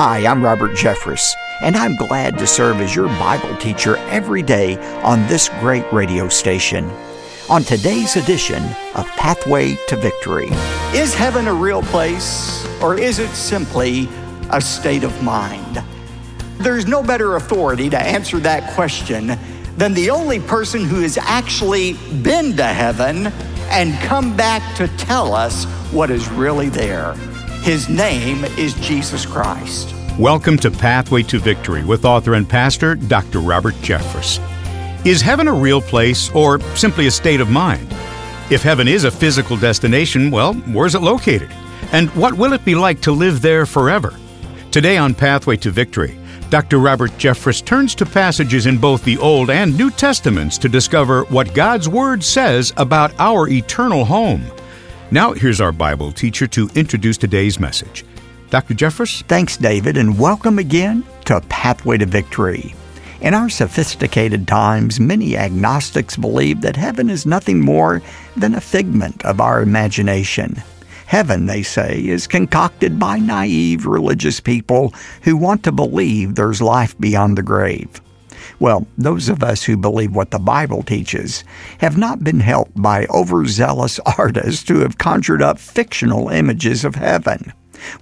Hi, 0.00 0.24
I'm 0.28 0.44
Robert 0.44 0.76
Jeffress, 0.76 1.34
and 1.60 1.74
I'm 1.76 1.96
glad 1.96 2.38
to 2.38 2.46
serve 2.46 2.80
as 2.80 2.94
your 2.94 3.08
Bible 3.08 3.56
teacher 3.56 3.96
every 4.10 4.44
day 4.44 4.76
on 5.02 5.26
this 5.26 5.48
great 5.58 5.92
radio 5.92 6.28
station. 6.28 6.88
On 7.50 7.64
today's 7.64 8.14
edition 8.14 8.62
of 8.94 9.08
Pathway 9.16 9.76
to 9.88 9.96
Victory, 9.96 10.50
is 10.94 11.14
heaven 11.14 11.48
a 11.48 11.52
real 11.52 11.82
place, 11.82 12.64
or 12.80 12.96
is 12.96 13.18
it 13.18 13.30
simply 13.30 14.08
a 14.50 14.60
state 14.60 15.02
of 15.02 15.20
mind? 15.20 15.82
There's 16.58 16.86
no 16.86 17.02
better 17.02 17.34
authority 17.34 17.90
to 17.90 17.98
answer 17.98 18.38
that 18.38 18.72
question 18.74 19.36
than 19.76 19.94
the 19.94 20.10
only 20.10 20.38
person 20.38 20.84
who 20.84 21.00
has 21.00 21.18
actually 21.18 21.94
been 22.22 22.56
to 22.56 22.66
heaven 22.66 23.32
and 23.70 23.98
come 24.04 24.36
back 24.36 24.76
to 24.76 24.86
tell 24.96 25.34
us 25.34 25.64
what 25.90 26.08
is 26.12 26.28
really 26.28 26.68
there. 26.68 27.16
His 27.62 27.88
name 27.88 28.44
is 28.56 28.72
Jesus 28.74 29.26
Christ. 29.26 29.94
Welcome 30.18 30.56
to 30.58 30.70
Pathway 30.70 31.22
to 31.24 31.38
Victory 31.38 31.84
with 31.84 32.06
author 32.06 32.32
and 32.32 32.48
pastor 32.48 32.94
Dr. 32.94 33.40
Robert 33.40 33.74
Jeffress. 33.82 34.38
Is 35.04 35.20
heaven 35.20 35.48
a 35.48 35.52
real 35.52 35.82
place 35.82 36.30
or 36.30 36.60
simply 36.76 37.08
a 37.08 37.10
state 37.10 37.40
of 37.40 37.50
mind? 37.50 37.86
If 38.50 38.62
heaven 38.62 38.88
is 38.88 39.04
a 39.04 39.10
physical 39.10 39.58
destination, 39.58 40.30
well, 40.30 40.54
where's 40.54 40.94
it 40.94 41.02
located? 41.02 41.50
And 41.92 42.08
what 42.10 42.34
will 42.34 42.54
it 42.54 42.64
be 42.64 42.74
like 42.74 43.02
to 43.02 43.12
live 43.12 43.42
there 43.42 43.66
forever? 43.66 44.14
Today 44.70 44.96
on 44.96 45.14
Pathway 45.14 45.58
to 45.58 45.70
Victory, 45.70 46.18
Dr. 46.48 46.78
Robert 46.78 47.10
Jeffress 47.18 47.62
turns 47.62 47.94
to 47.96 48.06
passages 48.06 48.64
in 48.64 48.78
both 48.78 49.04
the 49.04 49.18
Old 49.18 49.50
and 49.50 49.76
New 49.76 49.90
Testaments 49.90 50.56
to 50.58 50.70
discover 50.70 51.24
what 51.24 51.52
God's 51.52 51.88
Word 51.88 52.24
says 52.24 52.72
about 52.78 53.12
our 53.18 53.48
eternal 53.48 54.06
home. 54.06 54.42
Now, 55.10 55.32
here's 55.32 55.62
our 55.62 55.72
Bible 55.72 56.12
teacher 56.12 56.46
to 56.48 56.68
introduce 56.74 57.16
today's 57.16 57.58
message. 57.58 58.04
Dr. 58.50 58.74
Jeffress? 58.74 59.22
Thanks, 59.22 59.56
David, 59.56 59.96
and 59.96 60.18
welcome 60.18 60.58
again 60.58 61.02
to 61.24 61.40
Pathway 61.48 61.96
to 61.96 62.04
Victory. 62.04 62.74
In 63.22 63.32
our 63.32 63.48
sophisticated 63.48 64.46
times, 64.46 65.00
many 65.00 65.34
agnostics 65.34 66.14
believe 66.14 66.60
that 66.60 66.76
heaven 66.76 67.08
is 67.08 67.24
nothing 67.24 67.58
more 67.58 68.02
than 68.36 68.54
a 68.54 68.60
figment 68.60 69.24
of 69.24 69.40
our 69.40 69.62
imagination. 69.62 70.62
Heaven, 71.06 71.46
they 71.46 71.62
say, 71.62 72.06
is 72.06 72.26
concocted 72.26 72.98
by 72.98 73.18
naive 73.18 73.86
religious 73.86 74.40
people 74.40 74.92
who 75.22 75.38
want 75.38 75.64
to 75.64 75.72
believe 75.72 76.34
there's 76.34 76.60
life 76.60 76.98
beyond 76.98 77.38
the 77.38 77.42
grave. 77.42 78.02
Well, 78.60 78.86
those 78.96 79.28
of 79.28 79.42
us 79.44 79.62
who 79.62 79.76
believe 79.76 80.16
what 80.16 80.32
the 80.32 80.40
Bible 80.40 80.82
teaches 80.82 81.44
have 81.78 81.96
not 81.96 82.24
been 82.24 82.40
helped 82.40 82.80
by 82.80 83.06
overzealous 83.06 84.00
artists 84.18 84.68
who 84.68 84.80
have 84.80 84.98
conjured 84.98 85.42
up 85.42 85.58
fictional 85.58 86.28
images 86.28 86.84
of 86.84 86.96
heaven. 86.96 87.52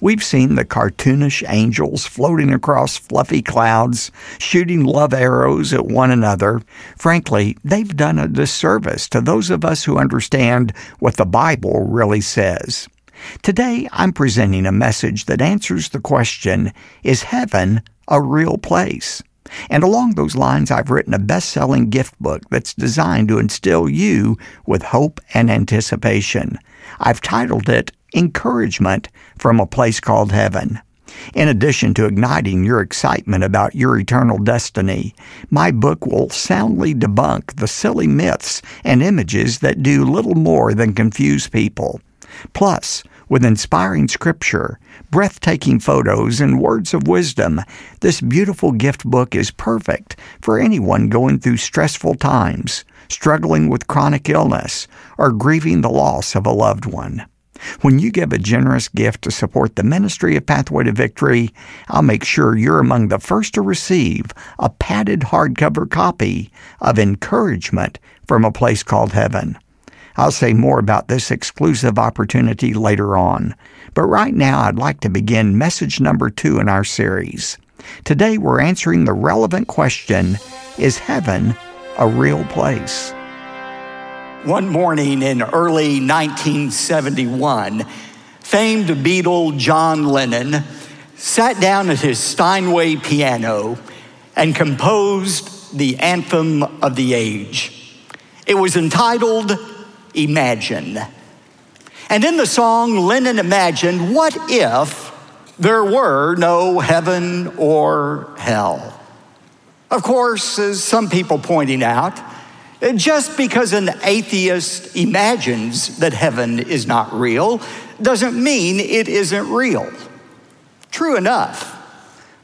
We've 0.00 0.24
seen 0.24 0.54
the 0.54 0.64
cartoonish 0.64 1.44
angels 1.48 2.06
floating 2.06 2.52
across 2.54 2.96
fluffy 2.96 3.42
clouds, 3.42 4.10
shooting 4.38 4.84
love 4.84 5.12
arrows 5.12 5.74
at 5.74 5.84
one 5.84 6.10
another. 6.10 6.62
Frankly, 6.96 7.58
they've 7.62 7.94
done 7.94 8.18
a 8.18 8.26
disservice 8.26 9.06
to 9.10 9.20
those 9.20 9.50
of 9.50 9.64
us 9.64 9.84
who 9.84 9.98
understand 9.98 10.72
what 10.98 11.16
the 11.16 11.26
Bible 11.26 11.86
really 11.86 12.22
says. 12.22 12.88
Today, 13.42 13.88
I'm 13.92 14.12
presenting 14.14 14.64
a 14.64 14.72
message 14.72 15.26
that 15.26 15.42
answers 15.42 15.90
the 15.90 16.00
question 16.00 16.72
Is 17.02 17.24
heaven 17.24 17.82
a 18.08 18.22
real 18.22 18.56
place? 18.56 19.22
And 19.70 19.82
along 19.82 20.14
those 20.14 20.36
lines, 20.36 20.70
I've 20.70 20.90
written 20.90 21.14
a 21.14 21.18
best 21.18 21.50
selling 21.50 21.90
gift 21.90 22.14
book 22.20 22.42
that's 22.50 22.74
designed 22.74 23.28
to 23.28 23.38
instill 23.38 23.88
you 23.88 24.36
with 24.66 24.82
hope 24.82 25.20
and 25.34 25.50
anticipation. 25.50 26.58
I've 26.98 27.20
titled 27.20 27.68
it 27.68 27.92
Encouragement 28.14 29.08
from 29.38 29.60
a 29.60 29.66
Place 29.66 30.00
Called 30.00 30.32
Heaven. 30.32 30.80
In 31.34 31.48
addition 31.48 31.94
to 31.94 32.06
igniting 32.06 32.64
your 32.64 32.80
excitement 32.80 33.44
about 33.44 33.74
your 33.74 33.98
eternal 33.98 34.38
destiny, 34.38 35.14
my 35.50 35.70
book 35.70 36.06
will 36.06 36.30
soundly 36.30 36.94
debunk 36.94 37.56
the 37.56 37.68
silly 37.68 38.06
myths 38.06 38.60
and 38.84 39.02
images 39.02 39.60
that 39.60 39.82
do 39.82 40.04
little 40.04 40.34
more 40.34 40.74
than 40.74 40.94
confuse 40.94 41.48
people. 41.48 42.00
Plus, 42.52 43.02
with 43.28 43.44
inspiring 43.44 44.08
scripture, 44.08 44.78
breathtaking 45.10 45.80
photos, 45.80 46.40
and 46.40 46.60
words 46.60 46.94
of 46.94 47.08
wisdom, 47.08 47.60
this 48.00 48.20
beautiful 48.20 48.72
gift 48.72 49.04
book 49.04 49.34
is 49.34 49.50
perfect 49.50 50.16
for 50.40 50.58
anyone 50.58 51.08
going 51.08 51.38
through 51.38 51.56
stressful 51.56 52.14
times, 52.14 52.84
struggling 53.08 53.68
with 53.68 53.86
chronic 53.86 54.28
illness, 54.28 54.86
or 55.18 55.32
grieving 55.32 55.80
the 55.80 55.90
loss 55.90 56.34
of 56.34 56.46
a 56.46 56.52
loved 56.52 56.86
one. 56.86 57.26
When 57.80 57.98
you 57.98 58.10
give 58.10 58.32
a 58.32 58.38
generous 58.38 58.88
gift 58.88 59.22
to 59.22 59.30
support 59.30 59.76
the 59.76 59.82
ministry 59.82 60.36
of 60.36 60.46
Pathway 60.46 60.84
to 60.84 60.92
Victory, 60.92 61.50
I'll 61.88 62.02
make 62.02 62.24
sure 62.24 62.56
you're 62.56 62.80
among 62.80 63.08
the 63.08 63.18
first 63.18 63.54
to 63.54 63.62
receive 63.62 64.26
a 64.58 64.68
padded 64.68 65.20
hardcover 65.20 65.88
copy 65.88 66.50
of 66.80 66.98
Encouragement 66.98 67.98
from 68.26 68.44
a 68.44 68.52
Place 68.52 68.82
Called 68.82 69.12
Heaven. 69.12 69.58
I'll 70.16 70.30
say 70.30 70.54
more 70.54 70.78
about 70.78 71.08
this 71.08 71.30
exclusive 71.30 71.98
opportunity 71.98 72.72
later 72.72 73.16
on. 73.16 73.54
But 73.92 74.04
right 74.04 74.34
now, 74.34 74.60
I'd 74.60 74.76
like 74.76 75.00
to 75.00 75.10
begin 75.10 75.58
message 75.58 76.00
number 76.00 76.30
two 76.30 76.58
in 76.58 76.68
our 76.68 76.84
series. 76.84 77.58
Today, 78.04 78.38
we're 78.38 78.60
answering 78.60 79.04
the 79.04 79.12
relevant 79.12 79.68
question 79.68 80.38
Is 80.78 80.98
heaven 80.98 81.54
a 81.98 82.08
real 82.08 82.44
place? 82.46 83.12
One 84.44 84.68
morning 84.68 85.22
in 85.22 85.42
early 85.42 86.00
1971, 86.00 87.84
famed 88.40 88.86
Beatle 88.88 89.58
John 89.58 90.06
Lennon 90.06 90.62
sat 91.16 91.60
down 91.60 91.90
at 91.90 92.00
his 92.00 92.18
Steinway 92.18 92.96
piano 92.96 93.76
and 94.36 94.54
composed 94.54 95.76
the 95.76 95.98
anthem 95.98 96.62
of 96.62 96.94
the 96.94 97.14
age. 97.14 97.98
It 98.46 98.54
was 98.54 98.76
entitled 98.76 99.58
imagine. 100.16 100.98
And 102.08 102.24
in 102.24 102.36
the 102.36 102.46
song, 102.46 102.98
Lennon 102.98 103.38
imagined 103.38 104.14
what 104.14 104.36
if 104.48 105.12
there 105.58 105.84
were 105.84 106.36
no 106.36 106.78
heaven 106.80 107.48
or 107.56 108.34
hell? 108.38 109.00
Of 109.90 110.02
course, 110.02 110.58
as 110.58 110.82
some 110.82 111.08
people 111.08 111.38
pointing 111.38 111.82
out, 111.82 112.20
just 112.94 113.36
because 113.36 113.72
an 113.72 113.90
atheist 114.04 114.96
imagines 114.96 115.98
that 115.98 116.12
heaven 116.12 116.58
is 116.58 116.86
not 116.86 117.12
real 117.12 117.60
doesn't 118.00 118.40
mean 118.40 118.78
it 118.80 119.08
isn't 119.08 119.50
real. 119.50 119.90
True 120.90 121.16
enough. 121.16 121.72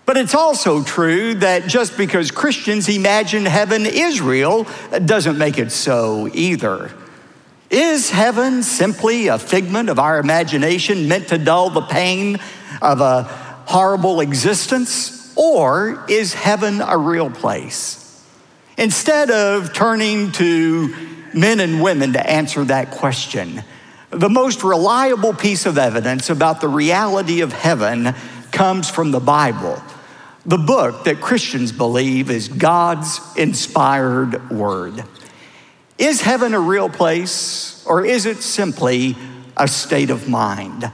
But 0.05 0.17
it's 0.17 0.35
also 0.35 0.83
true 0.83 1.35
that 1.35 1.69
just 1.69 1.97
because 1.97 2.31
Christians 2.31 2.89
imagine 2.89 3.45
heaven 3.45 3.87
is 3.87 4.21
real 4.21 4.67
doesn't 5.05 5.39
make 5.39 5.59
it 5.59 5.71
so 5.71 6.29
either. 6.35 6.91
Is 7.73 8.11
heaven 8.11 8.63
simply 8.63 9.29
a 9.29 9.39
figment 9.39 9.89
of 9.89 9.99
our 9.99 10.19
imagination 10.19 11.09
meant 11.09 11.29
to 11.29 11.39
dull 11.39 11.71
the 11.71 11.81
pain 11.81 12.39
of 12.83 13.01
a 13.01 13.23
horrible 13.65 14.21
existence? 14.21 15.33
Or 15.37 16.05
is 16.07 16.35
heaven 16.35 16.83
a 16.83 16.99
real 16.99 17.31
place? 17.31 18.23
Instead 18.77 19.31
of 19.31 19.73
turning 19.73 20.33
to 20.33 20.95
men 21.33 21.61
and 21.61 21.83
women 21.83 22.13
to 22.13 22.31
answer 22.31 22.63
that 22.67 22.91
question, 22.91 23.65
the 24.11 24.29
most 24.29 24.63
reliable 24.63 25.33
piece 25.33 25.65
of 25.65 25.79
evidence 25.79 26.29
about 26.29 26.61
the 26.61 26.69
reality 26.69 27.41
of 27.41 27.55
heaven 27.55 28.15
comes 28.51 28.91
from 28.91 29.13
the 29.13 29.21
Bible, 29.21 29.83
the 30.45 30.59
book 30.59 31.05
that 31.05 31.23
Christians 31.23 31.73
believe 31.73 32.31
is 32.31 32.49
God's 32.49 33.19
inspired 33.39 34.51
word. 34.51 35.05
Is 36.03 36.21
heaven 36.21 36.53
a 36.53 36.59
real 36.59 36.89
place 36.89 37.87
or 37.87 38.05
is 38.05 38.27
it 38.27 38.39
simply 38.39 39.15
a 39.57 39.69
state 39.69 40.11
of 40.11 40.29
mind? 40.29 40.83
Uh, 40.83 40.91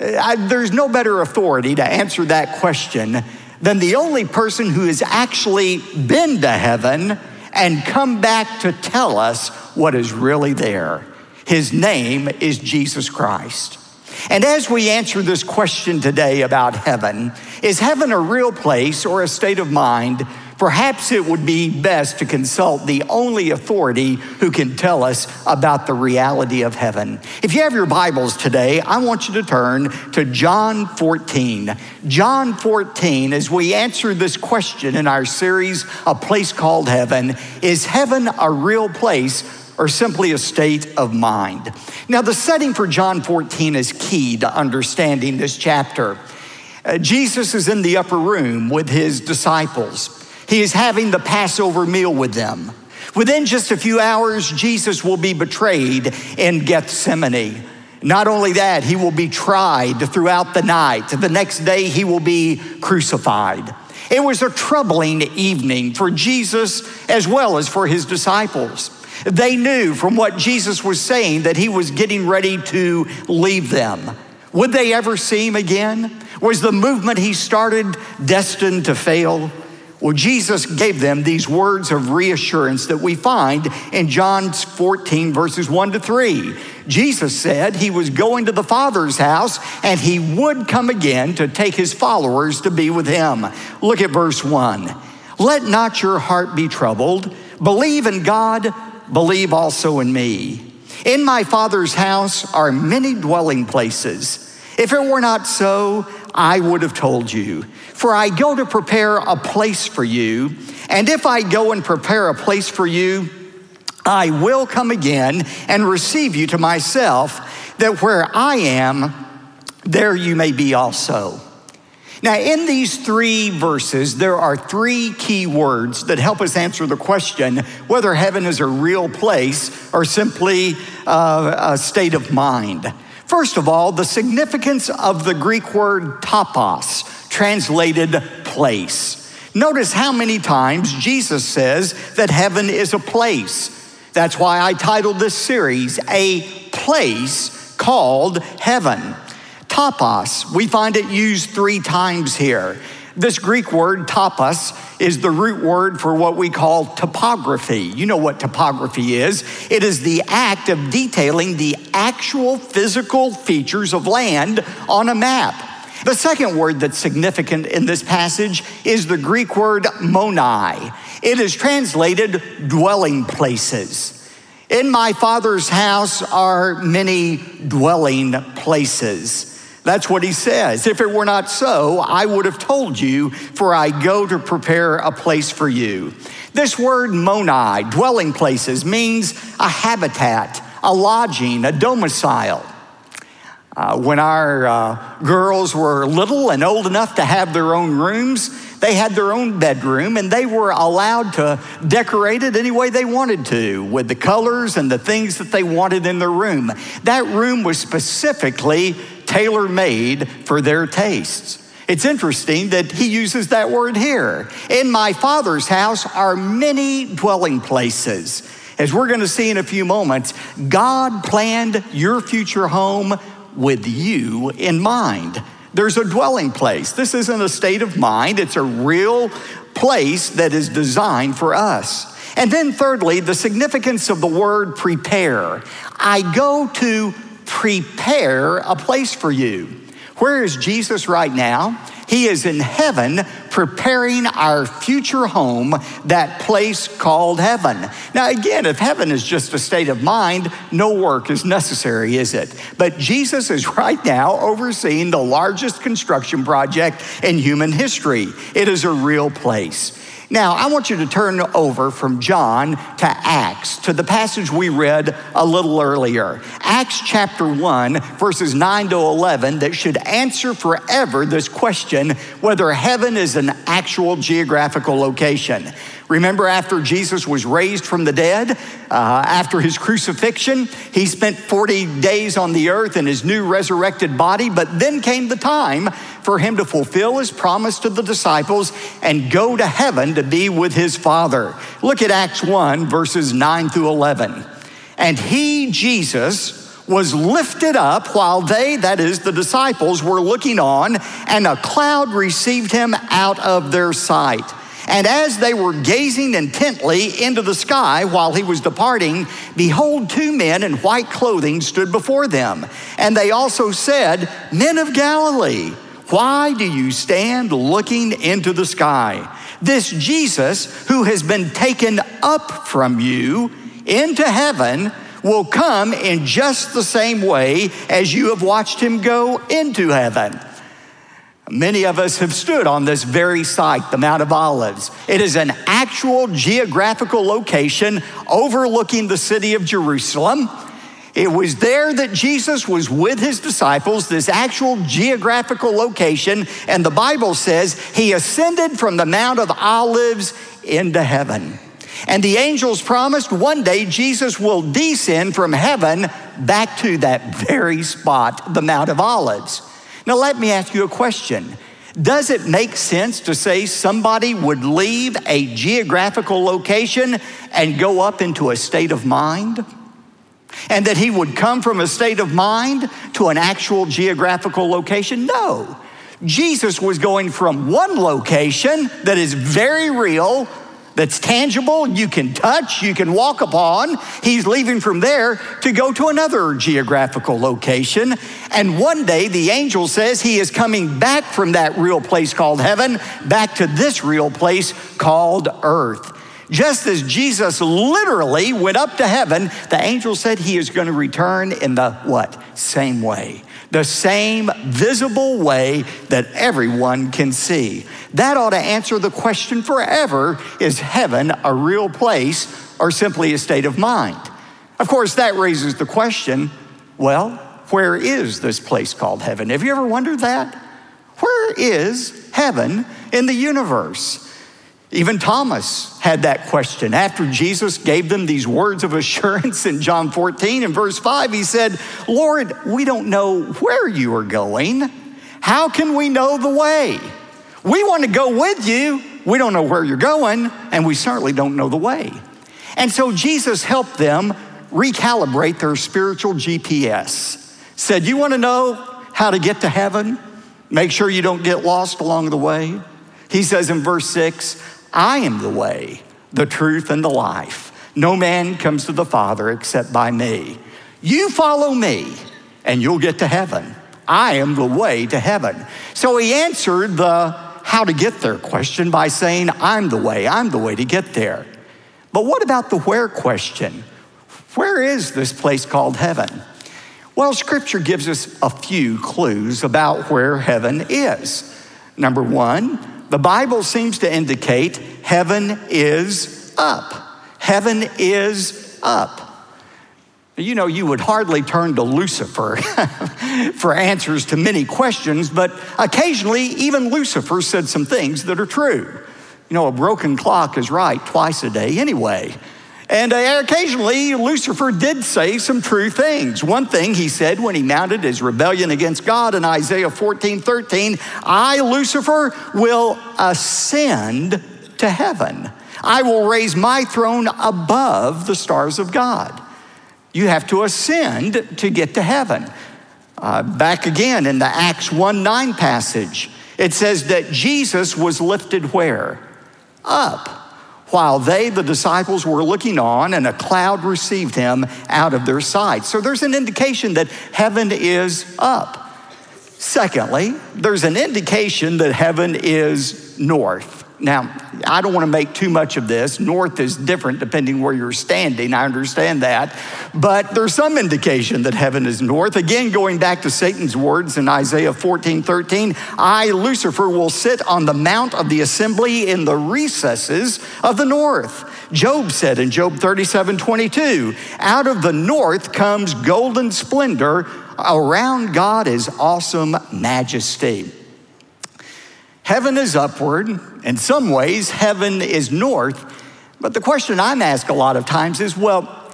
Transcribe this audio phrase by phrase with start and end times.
[0.00, 3.22] I, there's no better authority to answer that question
[3.62, 7.20] than the only person who has actually been to heaven
[7.52, 11.06] and come back to tell us what is really there.
[11.46, 13.78] His name is Jesus Christ.
[14.28, 17.30] And as we answer this question today about heaven,
[17.62, 20.26] is heaven a real place or a state of mind?
[20.58, 25.86] Perhaps it would be best to consult the only authority who can tell us about
[25.86, 27.20] the reality of heaven.
[27.42, 31.76] If you have your Bibles today, I want you to turn to John 14.
[32.08, 37.84] John 14, as we answer this question in our series, A Place Called Heaven, is
[37.84, 39.44] heaven a real place
[39.78, 41.70] or simply a state of mind?
[42.08, 46.18] Now, the setting for John 14 is key to understanding this chapter.
[46.82, 50.25] Uh, Jesus is in the upper room with his disciples.
[50.48, 52.72] He is having the Passover meal with them.
[53.14, 57.62] Within just a few hours, Jesus will be betrayed in Gethsemane.
[58.02, 61.08] Not only that, he will be tried throughout the night.
[61.08, 63.74] The next day, he will be crucified.
[64.10, 68.90] It was a troubling evening for Jesus as well as for his disciples.
[69.24, 74.16] They knew from what Jesus was saying that he was getting ready to leave them.
[74.52, 76.16] Would they ever see him again?
[76.40, 79.50] Was the movement he started destined to fail?
[80.00, 85.70] Well, Jesus gave them these words of reassurance that we find in John 14, verses
[85.70, 86.54] 1 to 3.
[86.86, 91.48] Jesus said he was going to the Father's house and he would come again to
[91.48, 93.46] take his followers to be with him.
[93.80, 94.94] Look at verse 1.
[95.38, 97.34] Let not your heart be troubled.
[97.62, 98.68] Believe in God,
[99.10, 100.72] believe also in me.
[101.06, 104.42] In my Father's house are many dwelling places.
[104.78, 107.62] If it were not so, I would have told you.
[107.62, 110.56] For I go to prepare a place for you.
[110.88, 113.30] And if I go and prepare a place for you,
[114.04, 119.12] I will come again and receive you to myself, that where I am,
[119.84, 121.40] there you may be also.
[122.22, 126.96] Now, in these three verses, there are three key words that help us answer the
[126.96, 130.74] question whether heaven is a real place or simply
[131.06, 132.92] uh, a state of mind.
[133.26, 138.12] First of all, the significance of the Greek word topos translated
[138.44, 139.22] place.
[139.54, 143.70] Notice how many times Jesus says that heaven is a place.
[144.12, 149.16] That's why I titled this series, A Place Called Heaven.
[149.68, 152.80] Topos, we find it used three times here.
[153.16, 157.80] This Greek word, topos, is the root word for what we call topography.
[157.80, 163.94] You know what topography is it is the act of detailing the actual physical features
[163.94, 165.54] of land on a map.
[166.04, 170.94] The second word that's significant in this passage is the Greek word monai.
[171.22, 174.12] It is translated dwelling places.
[174.68, 179.55] In my father's house are many dwelling places.
[179.86, 180.88] That's what he says.
[180.88, 184.96] If it were not so, I would have told you, for I go to prepare
[184.96, 186.12] a place for you.
[186.54, 192.66] This word monai, dwelling places, means a habitat, a lodging, a domicile.
[193.76, 198.50] Uh, when our uh, girls were little and old enough to have their own rooms,
[198.80, 203.04] they had their own bedroom and they were allowed to decorate it any way they
[203.04, 206.72] wanted to with the colors and the things that they wanted in their room.
[207.04, 208.96] That room was specifically
[209.36, 211.62] tailor made for their tastes.
[211.88, 214.48] It's interesting that he uses that word here.
[214.70, 218.50] In my father's house are many dwelling places.
[218.78, 220.32] As we're going to see in a few moments,
[220.68, 223.20] God planned your future home
[223.54, 225.42] with you in mind.
[225.74, 226.92] There's a dwelling place.
[226.92, 229.28] This isn't a state of mind, it's a real
[229.74, 232.16] place that is designed for us.
[232.38, 235.62] And then, thirdly, the significance of the word prepare.
[235.98, 237.14] I go to
[237.56, 239.64] prepare a place for you.
[240.18, 241.82] Where is Jesus right now?
[242.06, 245.74] He is in heaven preparing our future home,
[246.04, 247.90] that place called heaven.
[248.14, 252.34] Now, again, if heaven is just a state of mind, no work is necessary, is
[252.34, 252.54] it?
[252.76, 258.26] But Jesus is right now overseeing the largest construction project in human history.
[258.54, 259.98] It is a real place.
[260.28, 264.70] Now, I want you to turn over from John to Acts, to the passage we
[264.70, 266.42] read a little earlier.
[266.60, 273.16] Acts chapter 1, verses 9 to 11, that should answer forever this question whether heaven
[273.16, 275.72] is an actual geographical location.
[276.08, 278.54] Remember, after Jesus was raised from the dead, uh,
[278.90, 284.48] after his crucifixion, he spent 40 days on the earth in his new resurrected body,
[284.48, 285.90] but then came the time
[286.22, 288.72] for him to fulfill his promise to the disciples
[289.02, 291.54] and go to heaven to be with his Father.
[291.82, 294.44] Look at Acts 1, verses 9 through 11.
[294.98, 300.98] And he, Jesus, was lifted up while they, that is, the disciples, were looking on,
[301.26, 304.48] and a cloud received him out of their sight.
[304.86, 309.26] And as they were gazing intently into the sky while he was departing,
[309.56, 312.66] behold, two men in white clothing stood before them.
[312.96, 315.70] And they also said, Men of Galilee,
[316.08, 319.36] why do you stand looking into the sky?
[319.60, 323.50] This Jesus, who has been taken up from you
[323.86, 324.92] into heaven,
[325.24, 330.38] will come in just the same way as you have watched him go into heaven.
[331.48, 334.90] Many of us have stood on this very site, the Mount of Olives.
[335.06, 340.50] It is an actual geographical location overlooking the city of Jerusalem.
[341.14, 346.90] It was there that Jesus was with his disciples, this actual geographical location, and the
[346.90, 350.34] Bible says he ascended from the Mount of Olives
[350.64, 351.60] into heaven.
[352.08, 357.84] And the angels promised one day Jesus will descend from heaven back to that very
[357.84, 359.62] spot, the Mount of Olives.
[360.06, 361.56] Now, let me ask you a question.
[362.00, 367.18] Does it make sense to say somebody would leave a geographical location
[367.52, 369.64] and go up into a state of mind?
[370.70, 375.26] And that he would come from a state of mind to an actual geographical location?
[375.26, 375.76] No.
[376.24, 380.46] Jesus was going from one location that is very real
[380.96, 383.96] that's tangible, you can touch, you can walk upon.
[384.22, 388.14] He's leaving from there to go to another geographical location.
[388.50, 392.60] And one day the angel says he is coming back from that real place called
[392.60, 396.15] heaven back to this real place called earth.
[396.50, 400.92] Just as Jesus literally went up to heaven, the angel said he is going to
[400.92, 402.40] return in the what?
[402.56, 407.86] Same way the same visible way that everyone can see.
[408.14, 413.38] That ought to answer the question forever is heaven a real place or simply a
[413.38, 414.20] state of mind?
[414.78, 416.50] Of course, that raises the question
[416.98, 417.30] well,
[417.70, 419.50] where is this place called heaven?
[419.50, 420.54] Have you ever wondered that?
[421.18, 424.25] Where is heaven in the universe?
[424.92, 426.94] Even Thomas had that question.
[426.94, 431.42] After Jesus gave them these words of assurance in John 14 and verse 5, he
[431.42, 431.78] said,
[432.08, 434.90] Lord, we don't know where you are going.
[435.40, 436.98] How can we know the way?
[437.64, 439.02] We want to go with you.
[439.24, 442.12] We don't know where you're going, and we certainly don't know the way.
[442.76, 444.34] And so Jesus helped them
[444.70, 447.42] recalibrate their spiritual GPS.
[447.76, 448.74] Said, You want to know
[449.12, 450.18] how to get to heaven?
[450.70, 452.80] Make sure you don't get lost along the way.
[453.30, 456.00] He says in verse 6, I am the way,
[456.32, 457.92] the truth, and the life.
[457.94, 460.58] No man comes to the Father except by me.
[461.02, 462.14] You follow me,
[462.64, 463.74] and you'll get to heaven.
[464.08, 465.66] I am the way to heaven.
[465.92, 467.30] So he answered the
[467.62, 471.12] how to get there question by saying, I'm the way, I'm the way to get
[471.12, 471.44] there.
[472.12, 473.84] But what about the where question?
[474.54, 476.30] Where is this place called heaven?
[477.14, 481.52] Well, scripture gives us a few clues about where heaven is.
[481.98, 486.92] Number one, the Bible seems to indicate heaven is up.
[487.38, 489.22] Heaven is up.
[490.36, 492.56] You know, you would hardly turn to Lucifer
[493.54, 499.00] for answers to many questions, but occasionally even Lucifer said some things that are true.
[499.48, 502.34] You know, a broken clock is right twice a day anyway.
[502.88, 506.44] And uh, occasionally, Lucifer did say some true things.
[506.44, 510.98] One thing he said when he mounted his rebellion against God in Isaiah 14 13,
[511.24, 514.42] I, Lucifer, will ascend
[514.78, 515.50] to heaven.
[515.82, 519.42] I will raise my throne above the stars of God.
[520.12, 522.46] You have to ascend to get to heaven.
[523.18, 528.72] Uh, back again in the Acts 1 9 passage, it says that Jesus was lifted
[528.72, 529.18] where?
[529.84, 530.45] Up
[530.88, 535.40] while they, the disciples, were looking on, and a cloud received him out of their
[535.40, 535.84] sight.
[535.84, 538.82] So there's an indication that heaven is up.
[539.58, 543.85] Secondly, there's an indication that heaven is north.
[543.98, 544.36] Now,
[544.66, 546.20] I don't want to make too much of this.
[546.20, 548.52] North is different depending where you're standing.
[548.52, 549.58] I understand that.
[549.94, 552.36] But there's some indication that heaven is north.
[552.36, 557.64] Again, going back to Satan's words in Isaiah 14 13, I, Lucifer, will sit on
[557.64, 561.50] the mount of the assembly in the recesses of the north.
[561.72, 567.26] Job said in Job 37 22, out of the north comes golden splendor,
[567.58, 570.70] around God is awesome majesty.
[572.26, 573.28] Heaven is upward.
[573.62, 576.02] In some ways, heaven is north.
[576.40, 578.92] But the question I'm asked a lot of times is well,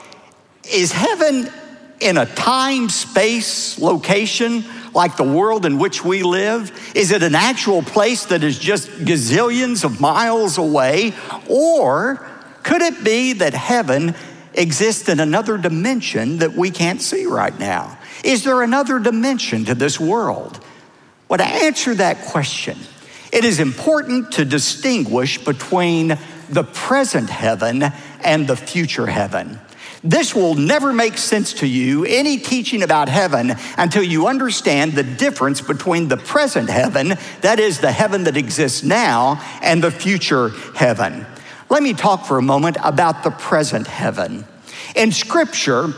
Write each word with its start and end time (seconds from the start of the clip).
is 0.70 0.92
heaven 0.92 1.50
in 1.98 2.18
a 2.18 2.26
time, 2.26 2.90
space, 2.90 3.78
location 3.78 4.66
like 4.92 5.16
the 5.16 5.24
world 5.24 5.64
in 5.64 5.78
which 5.78 6.04
we 6.04 6.22
live? 6.22 6.92
Is 6.94 7.10
it 7.10 7.22
an 7.22 7.34
actual 7.34 7.80
place 7.80 8.26
that 8.26 8.44
is 8.44 8.58
just 8.58 8.90
gazillions 8.90 9.82
of 9.82 9.98
miles 9.98 10.58
away? 10.58 11.14
Or 11.48 12.28
could 12.62 12.82
it 12.82 13.02
be 13.02 13.32
that 13.32 13.54
heaven 13.54 14.14
exists 14.52 15.08
in 15.08 15.20
another 15.20 15.56
dimension 15.56 16.36
that 16.40 16.52
we 16.52 16.70
can't 16.70 17.00
see 17.00 17.24
right 17.24 17.58
now? 17.58 17.96
Is 18.24 18.44
there 18.44 18.60
another 18.60 18.98
dimension 18.98 19.64
to 19.64 19.74
this 19.74 19.98
world? 19.98 20.62
Well, 21.30 21.38
to 21.38 21.46
answer 21.46 21.94
that 21.94 22.26
question, 22.26 22.76
it 23.32 23.44
is 23.44 23.58
important 23.58 24.32
to 24.32 24.44
distinguish 24.44 25.42
between 25.42 26.18
the 26.50 26.64
present 26.64 27.30
heaven 27.30 27.82
and 28.22 28.46
the 28.46 28.56
future 28.56 29.06
heaven. 29.06 29.58
This 30.04 30.34
will 30.34 30.54
never 30.54 30.92
make 30.92 31.16
sense 31.16 31.54
to 31.54 31.66
you, 31.66 32.04
any 32.04 32.36
teaching 32.36 32.82
about 32.82 33.08
heaven, 33.08 33.54
until 33.78 34.02
you 34.02 34.26
understand 34.26 34.92
the 34.92 35.04
difference 35.04 35.60
between 35.60 36.08
the 36.08 36.16
present 36.16 36.68
heaven, 36.68 37.14
that 37.40 37.60
is 37.60 37.78
the 37.78 37.92
heaven 37.92 38.24
that 38.24 38.36
exists 38.36 38.82
now, 38.82 39.40
and 39.62 39.82
the 39.82 39.92
future 39.92 40.50
heaven. 40.74 41.24
Let 41.70 41.82
me 41.82 41.94
talk 41.94 42.26
for 42.26 42.36
a 42.36 42.42
moment 42.42 42.76
about 42.82 43.22
the 43.22 43.30
present 43.30 43.86
heaven. 43.86 44.44
In 44.96 45.12
Scripture, 45.12 45.94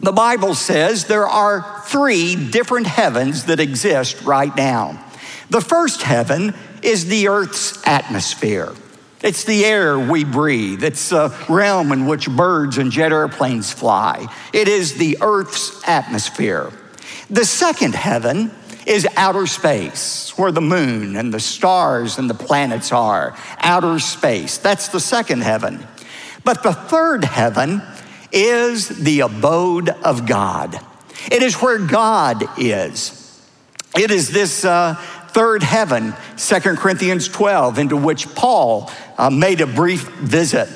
the 0.00 0.12
Bible 0.12 0.54
says 0.54 1.04
there 1.06 1.26
are 1.26 1.82
three 1.86 2.36
different 2.36 2.86
heavens 2.86 3.44
that 3.46 3.60
exist 3.60 4.22
right 4.22 4.54
now. 4.56 5.04
The 5.50 5.60
first 5.60 6.02
heaven 6.02 6.54
is 6.82 7.06
the 7.06 7.28
earth's 7.28 7.86
atmosphere. 7.86 8.72
It's 9.22 9.44
the 9.44 9.64
air 9.64 9.98
we 9.98 10.24
breathe. 10.24 10.84
It's 10.84 11.08
the 11.08 11.34
realm 11.48 11.92
in 11.92 12.06
which 12.06 12.28
birds 12.28 12.76
and 12.76 12.92
jet 12.92 13.10
airplanes 13.10 13.72
fly. 13.72 14.26
It 14.52 14.68
is 14.68 14.94
the 14.94 15.18
earth's 15.22 15.82
atmosphere. 15.88 16.70
The 17.30 17.46
second 17.46 17.94
heaven 17.94 18.50
is 18.86 19.08
outer 19.16 19.46
space, 19.46 20.36
where 20.36 20.52
the 20.52 20.60
moon 20.60 21.16
and 21.16 21.32
the 21.32 21.40
stars 21.40 22.18
and 22.18 22.28
the 22.28 22.34
planets 22.34 22.92
are. 22.92 23.34
Outer 23.60 23.98
space. 23.98 24.58
That's 24.58 24.88
the 24.88 25.00
second 25.00 25.42
heaven. 25.42 25.86
But 26.44 26.62
the 26.62 26.74
third 26.74 27.24
heaven 27.24 27.82
is 28.30 28.88
the 28.88 29.20
abode 29.20 29.88
of 29.88 30.26
God. 30.26 30.78
It 31.32 31.42
is 31.42 31.54
where 31.62 31.78
God 31.78 32.44
is. 32.58 33.20
It 33.96 34.10
is 34.10 34.30
this 34.30 34.64
uh, 34.64 35.00
third 35.34 35.64
heaven, 35.64 36.14
2 36.36 36.60
Corinthians 36.76 37.26
12, 37.28 37.80
into 37.80 37.96
which 37.96 38.32
Paul 38.36 38.90
uh, 39.18 39.30
made 39.30 39.60
a 39.60 39.66
brief 39.66 40.08
visit. 40.08 40.68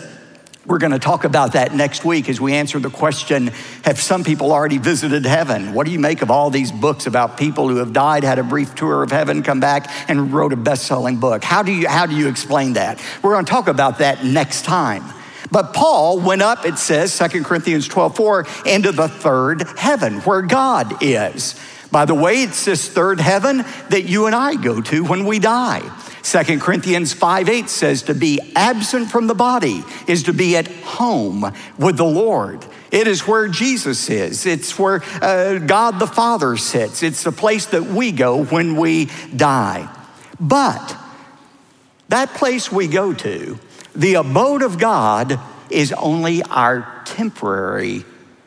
We're 0.67 0.79
going 0.79 0.93
to 0.93 0.99
talk 0.99 1.25
about 1.25 1.53
that 1.53 1.75
next 1.75 2.05
week 2.05 2.29
as 2.29 2.41
we 2.41 2.53
answer 2.53 2.79
the 2.79 2.91
question 2.91 3.47
Have 3.85 3.99
some 3.99 4.23
people 4.25 4.53
already 4.53 4.77
visited 4.77 5.25
heaven? 5.25 5.73
What 5.73 5.87
do 5.87 5.93
you 5.93 6.01
make 6.01 6.21
of 6.21 6.31
all 6.31 6.51
these 6.51 6.73
books 6.73 7.07
about 7.07 7.39
people 7.39 7.69
who 7.69 7.77
have 7.77 7.93
died, 7.93 8.25
had 8.25 8.39
a 8.39 8.43
brief 8.43 8.75
tour 8.75 9.03
of 9.03 9.11
heaven, 9.11 9.43
come 9.43 9.61
back, 9.61 9.89
and 10.11 10.33
wrote 10.33 10.53
a 10.53 10.57
best 10.57 10.87
selling 10.87 11.19
book? 11.19 11.43
How 11.45 11.63
do, 11.63 11.73
you, 11.73 11.89
how 11.89 12.05
do 12.05 12.15
you 12.15 12.29
explain 12.29 12.75
that? 12.75 13.03
We're 13.23 13.33
going 13.33 13.47
to 13.47 13.51
talk 13.51 13.69
about 13.69 13.99
that 13.99 14.25
next 14.25 14.67
time. 14.67 15.05
But 15.51 15.73
Paul 15.73 16.21
went 16.21 16.43
up, 16.43 16.67
it 16.67 16.79
says, 16.79 17.17
2 17.17 17.45
Corinthians 17.45 17.89
12 17.89 18.17
4, 18.17 18.47
into 18.67 18.93
the 18.93 19.09
third 19.09 19.63
heaven 19.79 20.21
where 20.21 20.43
God 20.43 21.03
is. 21.03 21.59
By 21.91 22.05
the 22.05 22.15
way, 22.15 22.43
it's 22.43 22.65
this 22.65 22.89
third 22.89 23.21
heaven 23.21 23.65
that 23.89 24.05
you 24.05 24.27
and 24.27 24.35
I 24.35 24.57
go 24.57 24.81
to 24.83 25.05
when 25.05 25.25
we 25.25 25.39
die. 25.39 25.81
2 26.23 26.59
Corinthians 26.59 27.13
5 27.15 27.49
8 27.49 27.71
says 27.71 28.03
to 28.03 28.15
be 28.15 28.41
absent 28.55 29.11
from 29.11 29.27
the 29.27 29.35
body 29.35 29.83
is 30.07 30.25
to 30.25 30.33
be 30.33 30.57
at 30.57 30.69
home 30.69 31.53
with 31.79 31.97
the 31.97 32.05
Lord. 32.05 32.67
It 32.91 33.07
is 33.07 33.27
where 33.27 33.49
Jesus 33.49 34.11
is. 34.11 34.45
It's 34.45 34.79
where 34.79 35.03
uh, 35.23 35.59
God 35.59 35.99
the 35.99 36.07
Father 36.07 36.57
sits. 36.57 37.03
It's 37.03 37.23
the 37.23 37.33
place 37.33 37.67
that 37.67 37.85
we 37.85 38.13
go 38.13 38.45
when 38.45 38.77
we 38.77 39.09
die. 39.35 39.89
But 40.41 40.97
that 42.09 42.35
place 42.35 42.71
we 42.71 42.89
go 42.89 43.13
to, 43.13 43.59
the 43.95 44.15
abode 44.15 44.63
of 44.63 44.79
God, 44.79 45.39
is 45.71 45.93
only 45.93 46.43
our 46.43 47.03
temporary 47.05 48.05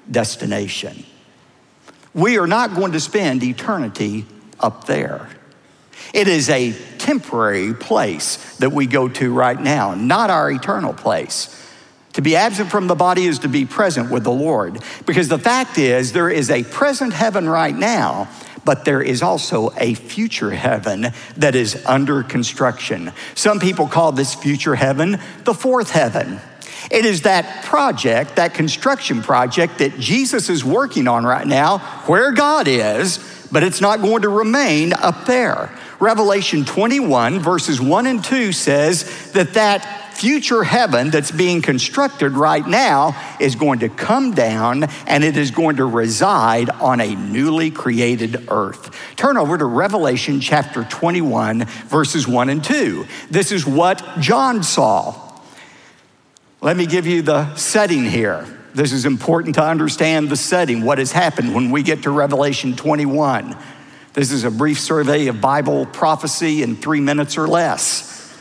destination. 0.10 1.06
We 2.14 2.38
are 2.38 2.48
not 2.48 2.76
going 2.76 2.92
to 2.92 3.00
spend 3.00 3.44
eternity 3.44 4.26
up 4.60 4.86
there. 4.86 5.30
It 6.14 6.28
is 6.28 6.50
a 6.50 6.74
temporary 6.98 7.74
place 7.74 8.58
that 8.58 8.72
we 8.72 8.86
go 8.86 9.08
to 9.08 9.34
right 9.34 9.60
now, 9.60 9.96
not 9.96 10.30
our 10.30 10.52
eternal 10.52 10.94
place. 10.94 11.58
To 12.14 12.22
be 12.22 12.36
absent 12.36 12.70
from 12.70 12.88
the 12.88 12.96
body 12.96 13.26
is 13.26 13.40
to 13.40 13.48
be 13.48 13.66
present 13.66 14.12
with 14.12 14.24
the 14.24 14.32
Lord. 14.32 14.84
Because 15.06 15.30
the 15.30 15.40
fact 15.40 15.78
is, 15.78 16.12
there 16.12 16.30
is 16.30 16.50
a 16.50 16.64
present 16.64 17.14
heaven 17.14 17.48
right 17.48 17.76
now, 17.76 18.28
but 18.66 18.84
there 18.84 19.02
is 19.02 19.22
also 19.22 19.72
a 19.78 19.94
future 19.94 20.52
heaven 20.52 21.14
that 21.38 21.56
is 21.56 21.82
under 21.86 22.24
construction. 22.24 23.14
Some 23.34 23.60
people 23.60 23.88
call 23.88 24.12
this 24.12 24.36
future 24.36 24.76
heaven 24.76 25.20
the 25.46 25.54
fourth 25.54 25.92
heaven. 25.92 26.42
It 26.90 27.06
is 27.06 27.22
that 27.24 27.64
project, 27.66 28.38
that 28.38 28.54
construction 28.54 29.22
project 29.22 29.78
that 29.80 30.00
Jesus 30.00 30.50
is 30.50 30.66
working 30.66 31.08
on 31.08 31.26
right 31.26 31.46
now, 31.46 31.80
where 32.08 32.32
God 32.32 32.68
is, 32.68 33.20
but 33.52 33.64
it's 33.64 33.82
not 33.82 34.02
going 34.02 34.24
to 34.24 34.30
remain 34.30 34.94
up 34.94 35.26
there. 35.26 35.78
Revelation 36.00 36.66
21, 36.66 37.40
verses 37.40 37.80
1 37.80 38.08
and 38.08 38.24
2 38.24 38.52
says 38.54 39.32
that 39.34 39.54
that 39.54 40.16
future 40.16 40.64
heaven 40.64 41.10
that's 41.10 41.32
being 41.32 41.62
constructed 41.62 42.34
right 42.34 42.66
now 42.68 43.16
is 43.40 43.56
going 43.56 43.80
to 43.80 43.90
come 43.90 44.34
down 44.34 44.84
and 45.08 45.24
it 45.24 45.38
is 45.38 45.52
going 45.52 45.78
to 45.78 45.86
reside 45.86 46.70
on 46.70 47.02
a 47.02 47.16
newly 47.16 47.72
created 47.72 48.48
earth. 48.50 48.96
Turn 49.16 49.38
over 49.38 49.58
to 49.58 49.66
Revelation 49.66 50.40
chapter 50.40 50.84
21, 50.84 51.66
verses 51.88 52.28
1 52.28 52.50
and 52.50 52.64
2. 52.64 53.06
This 53.30 53.52
is 53.52 53.66
what 53.66 54.04
John 54.20 54.64
saw. 54.64 55.31
Let 56.64 56.78
me 56.78 56.86
give 56.86 57.08
you 57.08 57.24
the 57.24 57.56
setting 57.56 58.06
here. 58.06 58.46
This 58.76 58.94
is 58.94 59.06
important 59.08 59.56
to 59.56 59.64
understand 59.64 60.30
the 60.30 60.36
setting, 60.36 60.84
what 60.84 61.00
has 61.00 61.12
happened 61.12 61.56
when 61.56 61.72
we 61.72 61.82
get 61.82 62.04
to 62.04 62.12
Revelation 62.12 62.76
21. 62.76 63.58
This 64.14 64.32
is 64.32 64.44
a 64.44 64.52
brief 64.52 64.80
survey 64.80 65.26
of 65.26 65.42
Bible 65.42 65.88
prophecy 65.88 66.62
in 66.62 66.76
three 66.76 67.00
minutes 67.00 67.36
or 67.36 67.48
less. 67.48 68.32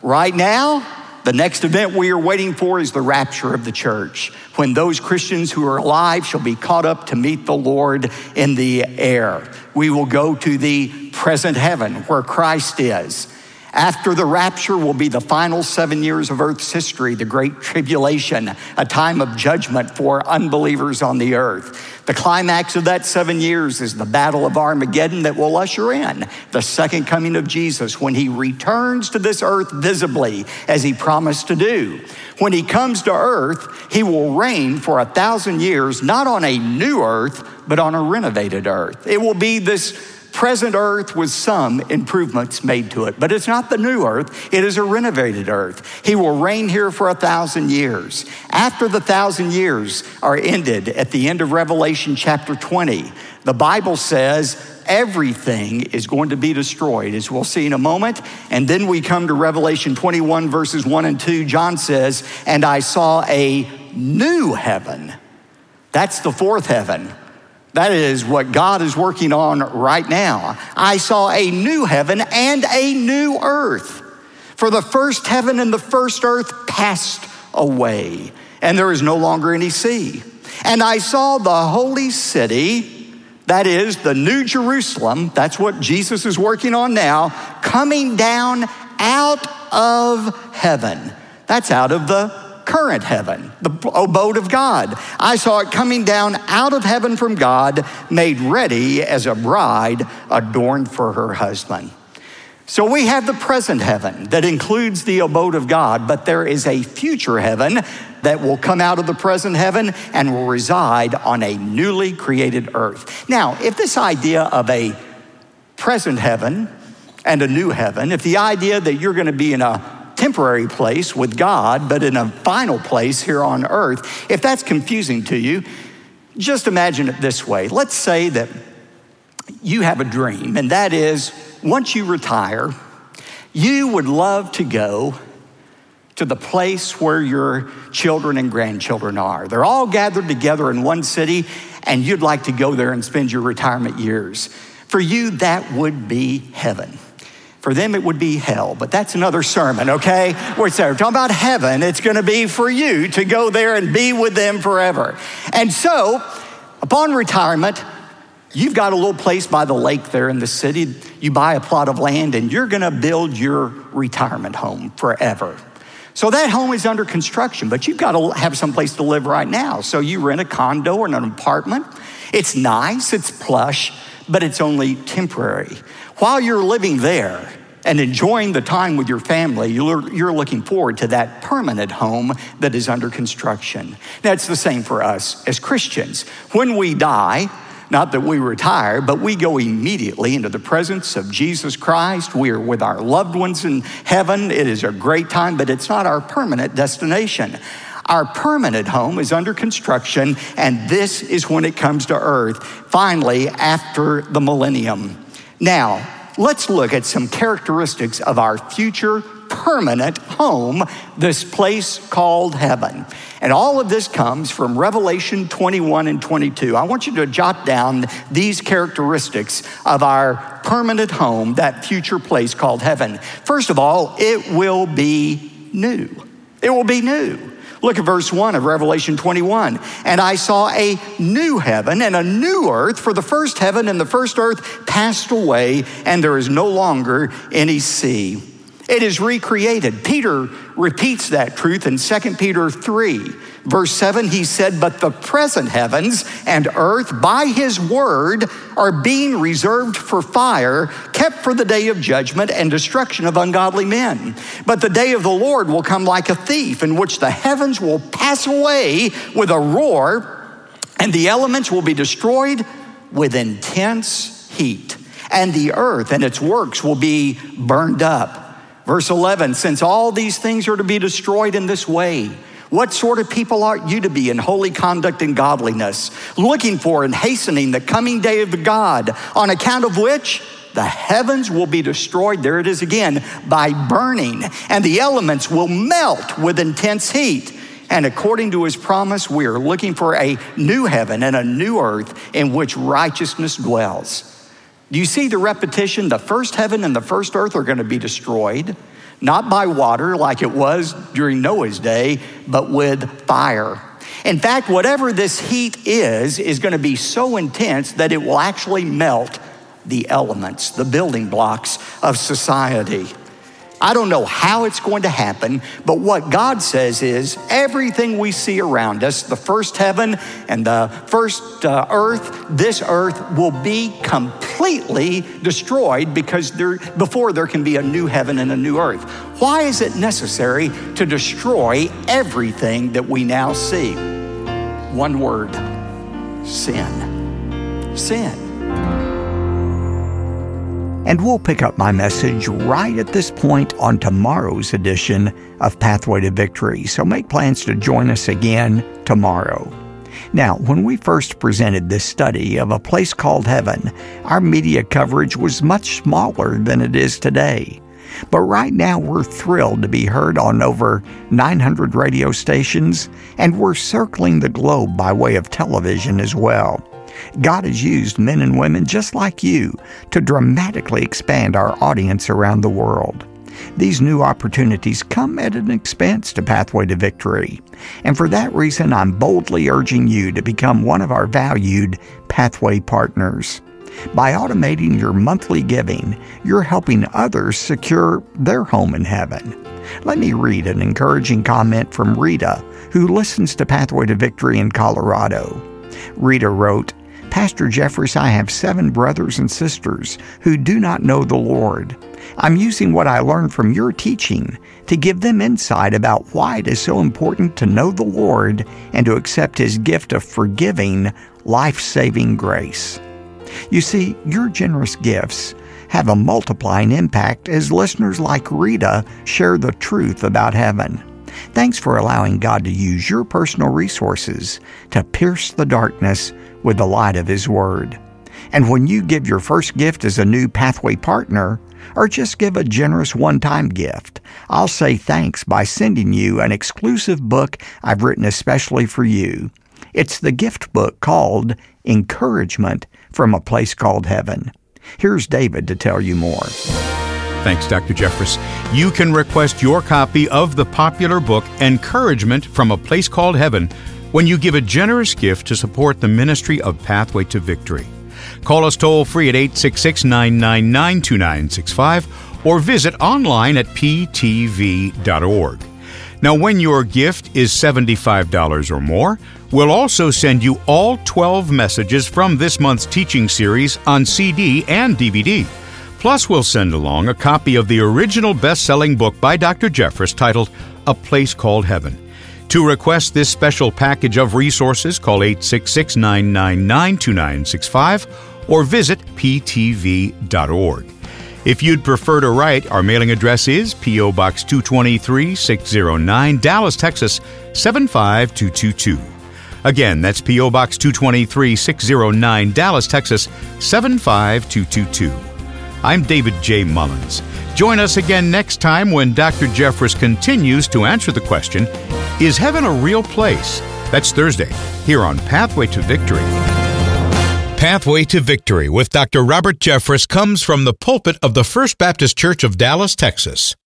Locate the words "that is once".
130.72-131.94